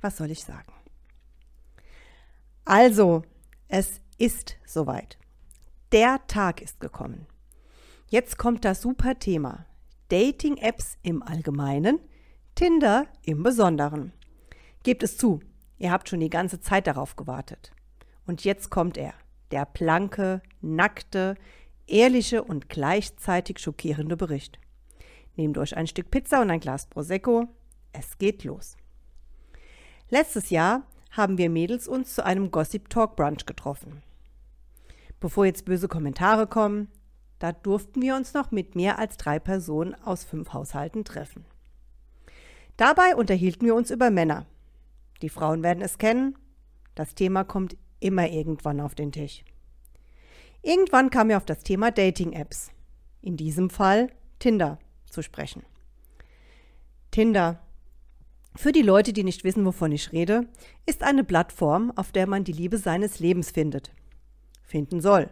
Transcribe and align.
Was 0.00 0.16
soll 0.16 0.30
ich 0.30 0.44
sagen? 0.44 0.72
Also, 2.64 3.22
es 3.68 4.00
ist 4.18 4.56
soweit. 4.66 5.18
Der 5.92 6.26
Tag 6.26 6.60
ist 6.60 6.80
gekommen. 6.80 7.26
Jetzt 8.08 8.38
kommt 8.38 8.64
das 8.64 8.82
super 8.82 9.18
Thema. 9.18 9.66
Dating-Apps 10.08 10.98
im 11.02 11.22
Allgemeinen, 11.22 12.00
Tinder 12.54 13.06
im 13.22 13.42
Besonderen. 13.42 14.12
Gebt 14.82 15.02
es 15.02 15.16
zu, 15.16 15.40
ihr 15.78 15.92
habt 15.92 16.08
schon 16.08 16.20
die 16.20 16.30
ganze 16.30 16.60
Zeit 16.60 16.86
darauf 16.86 17.16
gewartet. 17.16 17.72
Und 18.26 18.44
jetzt 18.44 18.70
kommt 18.70 18.96
er, 18.96 19.14
der 19.50 19.66
blanke, 19.66 20.42
nackte, 20.60 21.36
ehrliche 21.86 22.42
und 22.42 22.68
gleichzeitig 22.68 23.58
schockierende 23.58 24.16
Bericht. 24.16 24.58
Nehmt 25.36 25.58
euch 25.58 25.76
ein 25.76 25.86
Stück 25.86 26.10
Pizza 26.10 26.40
und 26.40 26.50
ein 26.50 26.60
Glas 26.60 26.86
Prosecco. 26.86 27.48
Es 27.92 28.18
geht 28.18 28.44
los. 28.44 28.76
Letztes 30.12 30.50
Jahr 30.50 30.82
haben 31.12 31.38
wir 31.38 31.48
Mädels 31.48 31.86
uns 31.86 32.16
zu 32.16 32.24
einem 32.24 32.50
Gossip 32.50 32.90
Talk 32.90 33.14
Brunch 33.14 33.46
getroffen. 33.46 34.02
Bevor 35.20 35.46
jetzt 35.46 35.64
böse 35.64 35.86
Kommentare 35.86 36.48
kommen, 36.48 36.88
da 37.38 37.52
durften 37.52 38.02
wir 38.02 38.16
uns 38.16 38.34
noch 38.34 38.50
mit 38.50 38.74
mehr 38.74 38.98
als 38.98 39.16
drei 39.16 39.38
Personen 39.38 39.94
aus 39.94 40.24
fünf 40.24 40.52
Haushalten 40.52 41.04
treffen. 41.04 41.44
Dabei 42.76 43.14
unterhielten 43.14 43.64
wir 43.66 43.76
uns 43.76 43.92
über 43.92 44.10
Männer. 44.10 44.46
Die 45.22 45.28
Frauen 45.28 45.62
werden 45.62 45.82
es 45.82 45.98
kennen. 45.98 46.36
Das 46.96 47.14
Thema 47.14 47.44
kommt 47.44 47.76
immer 48.00 48.28
irgendwann 48.28 48.80
auf 48.80 48.96
den 48.96 49.12
Tisch. 49.12 49.44
Irgendwann 50.62 51.10
kam 51.10 51.28
wir 51.28 51.36
auf 51.36 51.46
das 51.46 51.62
Thema 51.62 51.92
Dating-Apps, 51.92 52.72
in 53.22 53.36
diesem 53.36 53.70
Fall 53.70 54.10
Tinder, 54.40 54.78
zu 55.06 55.22
sprechen. 55.22 55.62
Tinder, 57.12 57.60
für 58.60 58.72
die 58.72 58.82
Leute, 58.82 59.12
die 59.12 59.24
nicht 59.24 59.44
wissen, 59.44 59.64
wovon 59.64 59.92
ich 59.92 60.12
rede, 60.12 60.46
ist 60.86 61.02
eine 61.02 61.24
Plattform, 61.24 61.92
auf 61.96 62.12
der 62.12 62.26
man 62.26 62.44
die 62.44 62.52
Liebe 62.52 62.78
seines 62.78 63.18
Lebens 63.20 63.50
findet. 63.50 63.92
Finden 64.62 65.00
soll. 65.00 65.28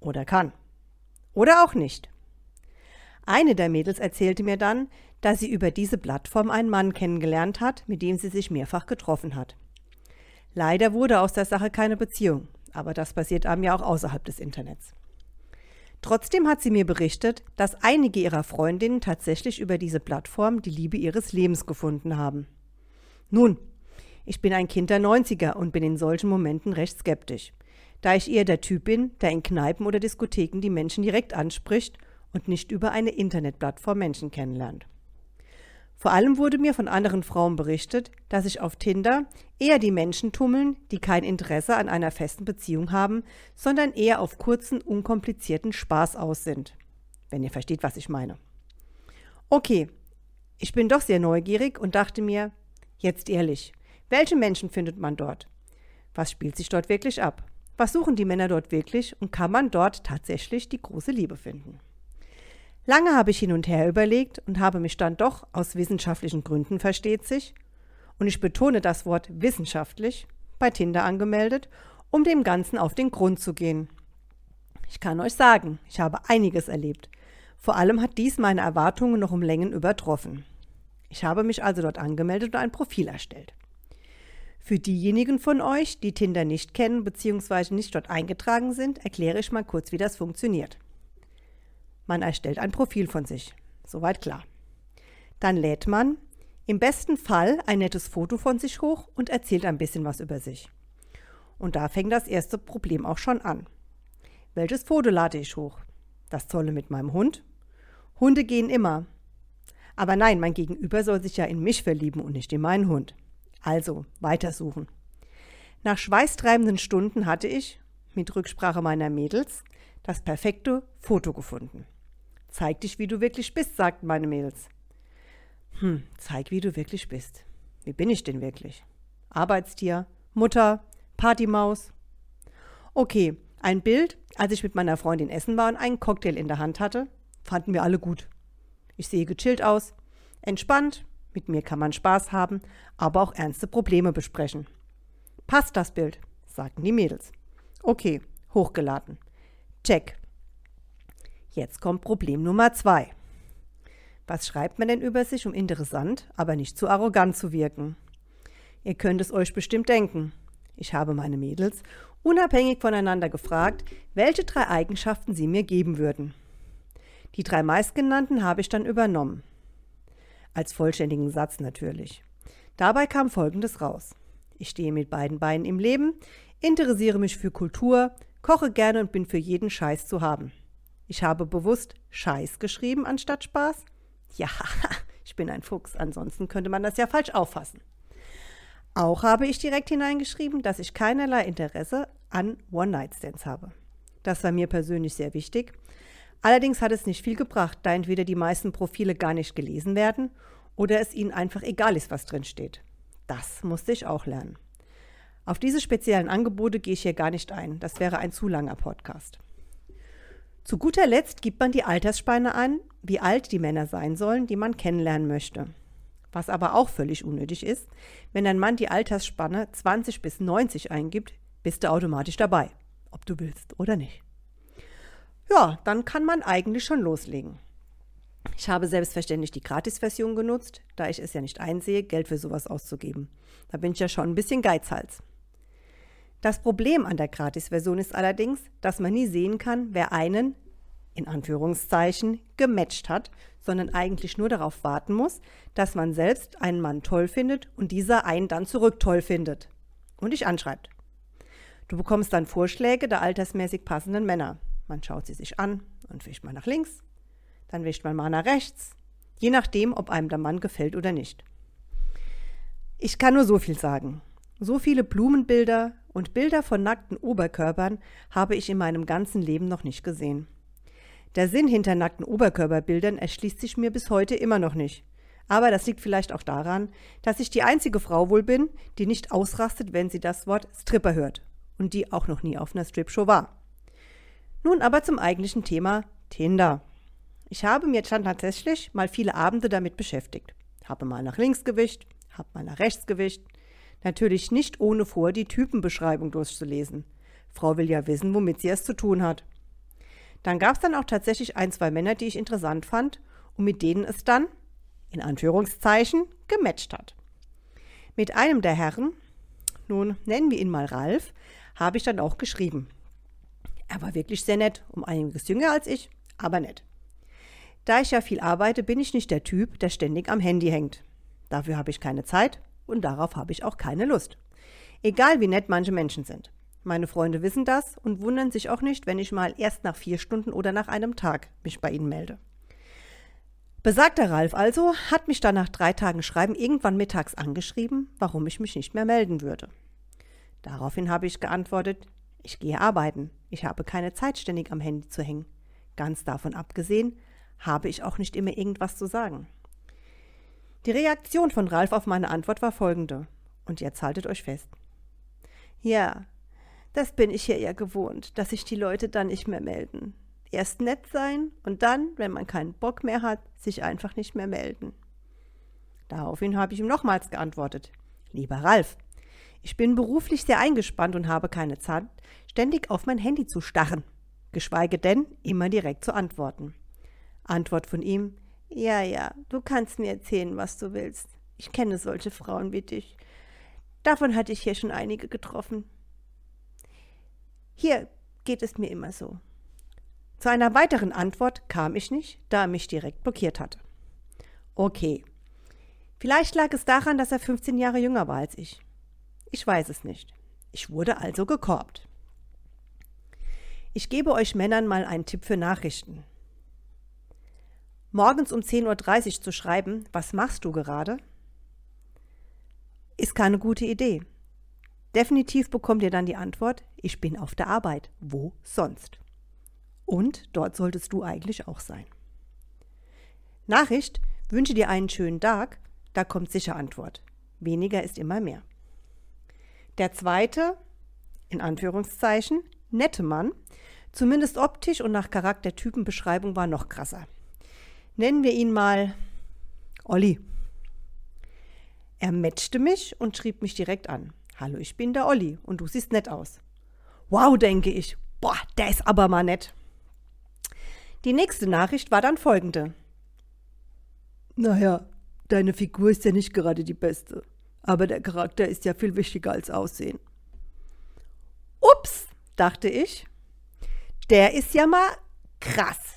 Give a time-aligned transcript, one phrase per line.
[0.00, 0.52] Oder kann.
[1.34, 2.08] Oder auch nicht.
[3.24, 4.88] Eine der Mädels erzählte mir dann,
[5.20, 9.34] dass sie über diese Plattform einen Mann kennengelernt hat, mit dem sie sich mehrfach getroffen
[9.34, 9.56] hat.
[10.54, 14.38] Leider wurde aus der Sache keine Beziehung aber das passiert einem ja auch außerhalb des
[14.38, 14.94] Internets.
[16.06, 20.96] Trotzdem hat sie mir berichtet, dass einige ihrer Freundinnen tatsächlich über diese Plattform die Liebe
[20.96, 22.46] ihres Lebens gefunden haben.
[23.28, 23.58] Nun,
[24.24, 27.52] ich bin ein Kind der 90er und bin in solchen Momenten recht skeptisch,
[28.02, 31.98] da ich eher der Typ bin, der in Kneipen oder Diskotheken die Menschen direkt anspricht
[32.32, 34.86] und nicht über eine Internetplattform Menschen kennenlernt.
[35.96, 39.24] Vor allem wurde mir von anderen Frauen berichtet, dass sich auf Tinder
[39.58, 43.24] eher die Menschen tummeln, die kein Interesse an einer festen Beziehung haben,
[43.54, 46.76] sondern eher auf kurzen, unkomplizierten Spaß aus sind.
[47.30, 48.38] Wenn ihr versteht, was ich meine.
[49.48, 49.88] Okay,
[50.58, 52.52] ich bin doch sehr neugierig und dachte mir,
[52.98, 53.72] jetzt ehrlich,
[54.10, 55.48] welche Menschen findet man dort?
[56.14, 57.44] Was spielt sich dort wirklich ab?
[57.78, 61.78] Was suchen die Männer dort wirklich und kann man dort tatsächlich die große Liebe finden?
[62.88, 66.78] Lange habe ich hin und her überlegt und habe mich dann doch aus wissenschaftlichen Gründen,
[66.78, 67.52] versteht sich,
[68.20, 70.28] und ich betone das Wort wissenschaftlich,
[70.60, 71.68] bei Tinder angemeldet,
[72.10, 73.88] um dem Ganzen auf den Grund zu gehen.
[74.88, 77.10] Ich kann euch sagen, ich habe einiges erlebt.
[77.58, 80.44] Vor allem hat dies meine Erwartungen noch um Längen übertroffen.
[81.08, 83.52] Ich habe mich also dort angemeldet und ein Profil erstellt.
[84.60, 87.74] Für diejenigen von euch, die Tinder nicht kennen bzw.
[87.74, 90.78] nicht dort eingetragen sind, erkläre ich mal kurz, wie das funktioniert.
[92.06, 93.54] Man erstellt ein Profil von sich.
[93.84, 94.44] Soweit klar.
[95.40, 96.16] Dann lädt man
[96.66, 100.40] im besten Fall ein nettes Foto von sich hoch und erzählt ein bisschen was über
[100.40, 100.70] sich.
[101.58, 103.66] Und da fängt das erste Problem auch schon an.
[104.54, 105.78] Welches Foto lade ich hoch?
[106.28, 107.44] Das Zolle mit meinem Hund?
[108.18, 109.06] Hunde gehen immer.
[109.94, 113.14] Aber nein, mein Gegenüber soll sich ja in mich verlieben und nicht in meinen Hund.
[113.60, 114.88] Also, weitersuchen.
[115.84, 117.80] Nach schweißtreibenden Stunden hatte ich,
[118.14, 119.62] mit Rücksprache meiner Mädels,
[120.02, 121.86] das perfekte Foto gefunden.
[122.56, 124.70] Zeig dich, wie du wirklich bist, sagten meine Mädels.
[125.80, 127.44] Hm, zeig, wie du wirklich bist.
[127.84, 128.82] Wie bin ich denn wirklich?
[129.28, 130.82] Arbeitstier, Mutter,
[131.18, 131.92] Partymaus.
[132.94, 136.58] Okay, ein Bild, als ich mit meiner Freundin essen war und einen Cocktail in der
[136.58, 137.08] Hand hatte,
[137.44, 138.26] fanden wir alle gut.
[138.96, 139.92] Ich sehe gechillt aus,
[140.40, 142.62] entspannt, mit mir kann man Spaß haben,
[142.96, 144.66] aber auch ernste Probleme besprechen.
[145.46, 147.32] Passt das Bild, sagten die Mädels.
[147.82, 148.22] Okay,
[148.54, 149.18] hochgeladen.
[149.84, 150.16] Check.
[151.56, 153.08] Jetzt kommt Problem Nummer zwei.
[154.26, 157.96] Was schreibt man denn über sich, um interessant, aber nicht zu arrogant zu wirken?
[158.84, 160.32] Ihr könnt es euch bestimmt denken.
[160.76, 161.82] Ich habe meine Mädels
[162.22, 166.34] unabhängig voneinander gefragt, welche drei Eigenschaften sie mir geben würden.
[167.36, 169.42] Die drei meistgenannten habe ich dann übernommen.
[170.52, 172.22] Als vollständigen Satz natürlich.
[172.76, 174.14] Dabei kam Folgendes raus.
[174.58, 176.16] Ich stehe mit beiden Beinen im Leben,
[176.60, 178.10] interessiere mich für Kultur,
[178.42, 180.52] koche gerne und bin für jeden Scheiß zu haben.
[181.06, 183.84] Ich habe bewusst Scheiß geschrieben anstatt Spaß.
[184.36, 184.48] Ja,
[185.24, 187.80] ich bin ein Fuchs, ansonsten könnte man das ja falsch auffassen.
[188.94, 193.72] Auch habe ich direkt hineingeschrieben, dass ich keinerlei Interesse an One-Night-Stands habe.
[194.22, 195.72] Das war mir persönlich sehr wichtig.
[196.42, 200.30] Allerdings hat es nicht viel gebracht, da entweder die meisten Profile gar nicht gelesen werden
[200.76, 202.82] oder es ihnen einfach egal ist, was drin steht.
[203.26, 204.58] Das musste ich auch lernen.
[205.44, 207.78] Auf diese speziellen Angebote gehe ich hier gar nicht ein.
[207.78, 209.38] Das wäre ein zu langer Podcast.
[210.66, 214.56] Zu guter Letzt gibt man die Altersspanne an, wie alt die Männer sein sollen, die
[214.56, 215.68] man kennenlernen möchte.
[216.32, 217.86] Was aber auch völlig unnötig ist,
[218.32, 222.70] wenn ein Mann die Altersspanne 20 bis 90 eingibt, bist du automatisch dabei,
[223.12, 224.22] ob du willst oder nicht.
[225.48, 227.60] Ja, dann kann man eigentlich schon loslegen.
[228.56, 232.66] Ich habe selbstverständlich die Gratis-Version genutzt, da ich es ja nicht einsehe, Geld für sowas
[232.66, 233.28] auszugeben.
[233.68, 235.22] Da bin ich ja schon ein bisschen Geizhals.
[236.40, 240.54] Das Problem an der Gratis-Version ist allerdings, dass man nie sehen kann, wer einen,
[241.14, 243.30] in Anführungszeichen, gematcht hat,
[243.60, 245.40] sondern eigentlich nur darauf warten muss,
[245.74, 249.68] dass man selbst einen Mann toll findet und dieser einen dann zurück toll findet
[250.16, 250.88] und dich anschreibt.
[251.88, 254.58] Du bekommst dann Vorschläge der altersmäßig passenden Männer.
[254.88, 257.02] Man schaut sie sich an und wischt mal nach links,
[257.68, 258.90] dann wischt man mal nach rechts,
[259.38, 261.44] je nachdem, ob einem der Mann gefällt oder nicht.
[262.98, 264.22] Ich kann nur so viel sagen.
[264.58, 267.98] So viele Blumenbilder und Bilder von nackten Oberkörpern
[268.30, 270.46] habe ich in meinem ganzen Leben noch nicht gesehen.
[271.34, 275.04] Der Sinn hinter nackten Oberkörperbildern erschließt sich mir bis heute immer noch nicht.
[275.46, 276.88] Aber das liegt vielleicht auch daran,
[277.20, 281.12] dass ich die einzige Frau wohl bin, die nicht ausrastet, wenn sie das Wort Stripper
[281.12, 281.42] hört
[281.76, 283.60] und die auch noch nie auf einer Stripshow war.
[284.64, 286.80] Nun aber zum eigentlichen Thema Tinder.
[287.50, 290.54] Ich habe mir dann tatsächlich mal viele Abende damit beschäftigt.
[290.86, 293.42] Habe mal nach links gewischt, habe mal nach rechts gewischt,
[294.04, 297.04] Natürlich nicht ohne vor, die Typenbeschreibung durchzulesen.
[297.52, 299.44] Frau will ja wissen, womit sie es zu tun hat.
[300.42, 303.20] Dann gab es dann auch tatsächlich ein, zwei Männer, die ich interessant fand
[303.56, 304.46] und mit denen es dann,
[305.10, 307.16] in Anführungszeichen, gematcht hat.
[308.14, 309.12] Mit einem der Herren,
[309.88, 311.32] nun nennen wir ihn mal Ralf,
[311.74, 312.88] habe ich dann auch geschrieben.
[313.88, 316.82] Er war wirklich sehr nett, um einiges jünger als ich, aber nett.
[317.84, 321.02] Da ich ja viel arbeite, bin ich nicht der Typ, der ständig am Handy hängt.
[321.48, 324.38] Dafür habe ich keine Zeit und darauf habe ich auch keine Lust.
[325.02, 326.52] Egal wie nett manche Menschen sind.
[326.82, 330.18] Meine Freunde wissen das und wundern sich auch nicht, wenn ich mal erst nach vier
[330.18, 332.38] Stunden oder nach einem Tag mich bei ihnen melde.
[333.82, 338.58] Besagter Ralf also hat mich dann nach drei Tagen Schreiben irgendwann mittags angeschrieben, warum ich
[338.60, 339.68] mich nicht mehr melden würde.
[340.62, 342.06] Daraufhin habe ich geantwortet,
[342.42, 345.46] ich gehe arbeiten, ich habe keine Zeit, ständig am Handy zu hängen.
[345.96, 347.16] Ganz davon abgesehen,
[347.58, 349.48] habe ich auch nicht immer irgendwas zu sagen.
[350.86, 353.26] Die Reaktion von Ralf auf meine Antwort war folgende.
[353.64, 354.68] Und jetzt haltet euch fest.
[355.82, 356.26] Ja,
[356.92, 360.14] das bin ich hier ja gewohnt, dass sich die Leute dann nicht mehr melden.
[360.52, 364.46] Erst nett sein und dann, wenn man keinen Bock mehr hat, sich einfach nicht mehr
[364.46, 364.92] melden.
[366.06, 367.90] Daraufhin habe ich ihm nochmals geantwortet.
[368.30, 368.96] Lieber Ralf,
[369.62, 372.04] ich bin beruflich sehr eingespannt und habe keine Zeit,
[372.48, 374.04] ständig auf mein Handy zu starren,
[374.52, 376.74] geschweige denn immer direkt zu antworten.
[377.42, 378.36] Antwort von ihm,
[378.76, 381.30] ja, ja, du kannst mir erzählen, was du willst.
[381.56, 383.16] Ich kenne solche Frauen wie dich.
[384.02, 385.88] Davon hatte ich hier schon einige getroffen.
[387.74, 388.06] Hier
[388.44, 389.38] geht es mir immer so.
[390.36, 393.78] Zu einer weiteren Antwort kam ich nicht, da er mich direkt blockiert hatte.
[394.74, 395.24] Okay.
[396.18, 398.82] Vielleicht lag es daran, dass er 15 Jahre jünger war als ich.
[399.52, 400.34] Ich weiß es nicht.
[400.72, 402.06] Ich wurde also gekorbt.
[403.94, 406.24] Ich gebe euch Männern mal einen Tipp für Nachrichten.
[408.16, 411.18] Morgens um 10.30 Uhr zu schreiben, was machst du gerade?
[413.18, 414.22] Ist keine gute Idee.
[415.14, 418.08] Definitiv bekommt ihr dann die Antwort, ich bin auf der Arbeit.
[418.18, 419.18] Wo sonst?
[420.06, 422.06] Und dort solltest du eigentlich auch sein.
[423.66, 425.78] Nachricht, wünsche dir einen schönen Tag,
[426.14, 427.22] da kommt sicher Antwort.
[427.60, 428.62] Weniger ist immer mehr.
[429.98, 430.78] Der zweite,
[431.50, 433.52] in Anführungszeichen, nette Mann,
[434.12, 437.26] zumindest optisch und nach Charaktertypenbeschreibung war noch krasser.
[438.18, 439.14] Nennen wir ihn mal
[440.04, 440.40] Olli.
[442.18, 444.32] Er matchte mich und schrieb mich direkt an.
[444.56, 446.58] Hallo, ich bin der Olli und du siehst nett aus.
[447.28, 448.16] Wow, denke ich.
[448.40, 449.74] Boah, der ist aber mal nett.
[451.26, 452.94] Die nächste Nachricht war dann folgende.
[454.54, 455.06] Naja,
[455.48, 457.42] deine Figur ist ja nicht gerade die beste,
[457.82, 460.18] aber der Charakter ist ja viel wichtiger als Aussehen.
[461.80, 463.26] Ups, dachte ich.
[464.30, 465.06] Der ist ja mal
[465.60, 466.15] krass.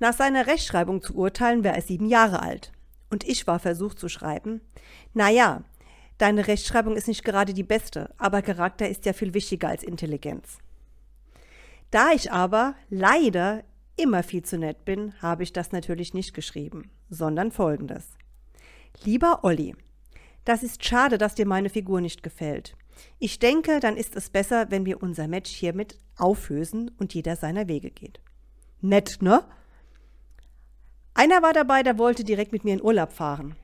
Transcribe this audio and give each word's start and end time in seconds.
Nach 0.00 0.14
seiner 0.14 0.46
Rechtschreibung 0.46 1.02
zu 1.02 1.14
urteilen, 1.14 1.62
wäre 1.62 1.76
er 1.76 1.82
sieben 1.82 2.06
Jahre 2.06 2.42
alt. 2.42 2.72
Und 3.10 3.22
ich 3.22 3.46
war 3.46 3.58
versucht 3.58 3.98
zu 3.98 4.08
schreiben, 4.08 4.62
naja, 5.14 5.62
deine 6.18 6.46
Rechtschreibung 6.46 6.96
ist 6.96 7.06
nicht 7.06 7.22
gerade 7.22 7.52
die 7.52 7.62
beste, 7.62 8.12
aber 8.16 8.40
Charakter 8.40 8.88
ist 8.88 9.04
ja 9.04 9.12
viel 9.12 9.34
wichtiger 9.34 9.68
als 9.68 9.82
Intelligenz. 9.82 10.58
Da 11.90 12.12
ich 12.12 12.32
aber 12.32 12.74
leider 12.88 13.62
immer 13.96 14.22
viel 14.22 14.42
zu 14.42 14.56
nett 14.56 14.84
bin, 14.84 15.12
habe 15.20 15.42
ich 15.42 15.52
das 15.52 15.72
natürlich 15.72 16.14
nicht 16.14 16.32
geschrieben, 16.32 16.90
sondern 17.10 17.52
folgendes. 17.52 18.14
Lieber 19.04 19.44
Olli, 19.44 19.76
das 20.44 20.62
ist 20.62 20.84
schade, 20.84 21.18
dass 21.18 21.34
dir 21.34 21.46
meine 21.46 21.68
Figur 21.68 22.00
nicht 22.00 22.22
gefällt. 22.22 22.74
Ich 23.18 23.38
denke, 23.38 23.80
dann 23.80 23.96
ist 23.96 24.16
es 24.16 24.30
besser, 24.30 24.70
wenn 24.70 24.86
wir 24.86 25.02
unser 25.02 25.28
Match 25.28 25.50
hiermit 25.50 25.98
auflösen 26.16 26.90
und 26.98 27.12
jeder 27.12 27.36
seiner 27.36 27.68
Wege 27.68 27.90
geht. 27.90 28.20
Nett, 28.80 29.18
ne? 29.20 29.44
Einer 31.20 31.42
war 31.42 31.52
dabei, 31.52 31.82
der 31.82 31.98
wollte 31.98 32.24
direkt 32.24 32.50
mit 32.50 32.64
mir 32.64 32.72
in 32.72 32.82
Urlaub 32.82 33.12
fahren. 33.12 33.54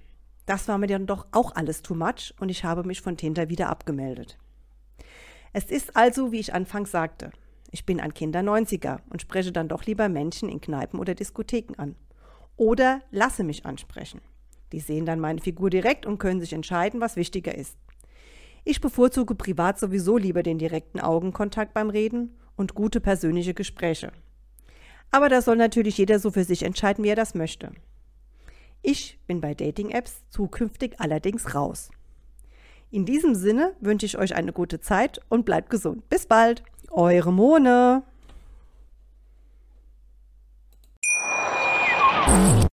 Das 0.45 0.69
war 0.69 0.77
mir 0.77 0.89
dann 0.89 1.07
doch 1.07 1.27
auch 1.33 1.57
alles 1.57 1.81
too 1.81 1.95
much 1.95 2.35
und 2.39 2.51
ich 2.51 2.65
habe 2.65 2.85
mich 2.85 3.01
von 3.01 3.17
Tinder 3.17 3.49
wieder 3.49 3.71
abgemeldet. 3.71 4.37
Es 5.55 5.65
ist 5.65 5.97
also, 5.97 6.33
wie 6.33 6.41
ich 6.41 6.53
anfangs 6.53 6.91
sagte, 6.91 7.31
ich 7.71 7.87
bin 7.87 7.99
ein 7.99 8.13
Kinder 8.13 8.41
90er 8.41 8.99
und 9.09 9.23
spreche 9.23 9.53
dann 9.53 9.69
doch 9.69 9.87
lieber 9.87 10.11
Menschen 10.11 10.51
in 10.51 10.61
Kneipen 10.61 11.01
oder 11.01 11.15
Diskotheken 11.15 11.77
an. 11.79 11.97
Oder 12.59 13.01
lasse 13.11 13.43
mich 13.43 13.65
ansprechen. 13.65 14.21
Die 14.73 14.81
sehen 14.81 15.07
dann 15.07 15.19
meine 15.19 15.41
Figur 15.41 15.71
direkt 15.71 16.05
und 16.05 16.19
können 16.19 16.41
sich 16.41 16.53
entscheiden, 16.53 17.01
was 17.01 17.17
wichtiger 17.17 17.55
ist. 17.55 17.79
Ich 18.65 18.83
bevorzuge 18.83 19.35
privat 19.35 19.79
sowieso 19.79 20.19
lieber 20.19 20.43
den 20.43 20.59
direkten 20.59 21.01
Augenkontakt 21.01 21.73
beim 21.73 21.89
Reden 21.89 22.37
und 22.55 22.75
gute 22.75 23.01
persönliche 23.01 23.55
Gespräche. 23.55 24.13
Aber 25.11 25.29
da 25.29 25.43
soll 25.43 25.57
natürlich 25.57 25.99
jeder 25.99 26.19
so 26.19 26.31
für 26.31 26.45
sich 26.45 26.63
entscheiden, 26.63 27.05
wie 27.05 27.09
er 27.09 27.17
das 27.17 27.35
möchte. 27.35 27.73
Ich 28.83 29.19
bin 29.27 29.41
bei 29.41 29.55
Dating-Apps 29.55 30.23
zukünftig 30.31 31.01
allerdings 31.01 31.55
raus. 31.55 31.91
In 32.91 33.05
diesem 33.05 33.35
Sinne 33.35 33.75
wünsche 33.81 34.07
ich 34.07 34.17
euch 34.17 34.37
eine 34.37 34.53
gute 34.53 34.81
Zeit 34.81 35.21
und 35.29 35.45
bleibt 35.45 35.71
gesund. 35.71 36.09
Bis 36.09 36.27
bald, 36.27 36.63
eure 36.91 37.33
Mone. 37.33 38.03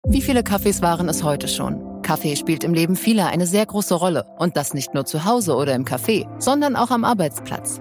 Wie 0.06 0.20
viele 0.20 0.42
Kaffees 0.42 0.82
waren 0.82 1.08
es 1.08 1.22
heute 1.22 1.48
schon? 1.48 2.02
Kaffee 2.02 2.36
spielt 2.36 2.64
im 2.64 2.74
Leben 2.74 2.96
vieler 2.96 3.28
eine 3.28 3.46
sehr 3.46 3.64
große 3.64 3.94
Rolle. 3.94 4.26
Und 4.38 4.56
das 4.56 4.74
nicht 4.74 4.92
nur 4.92 5.06
zu 5.06 5.24
Hause 5.24 5.54
oder 5.54 5.74
im 5.74 5.84
Café, 5.84 6.28
sondern 6.40 6.76
auch 6.76 6.90
am 6.90 7.04
Arbeitsplatz. 7.04 7.80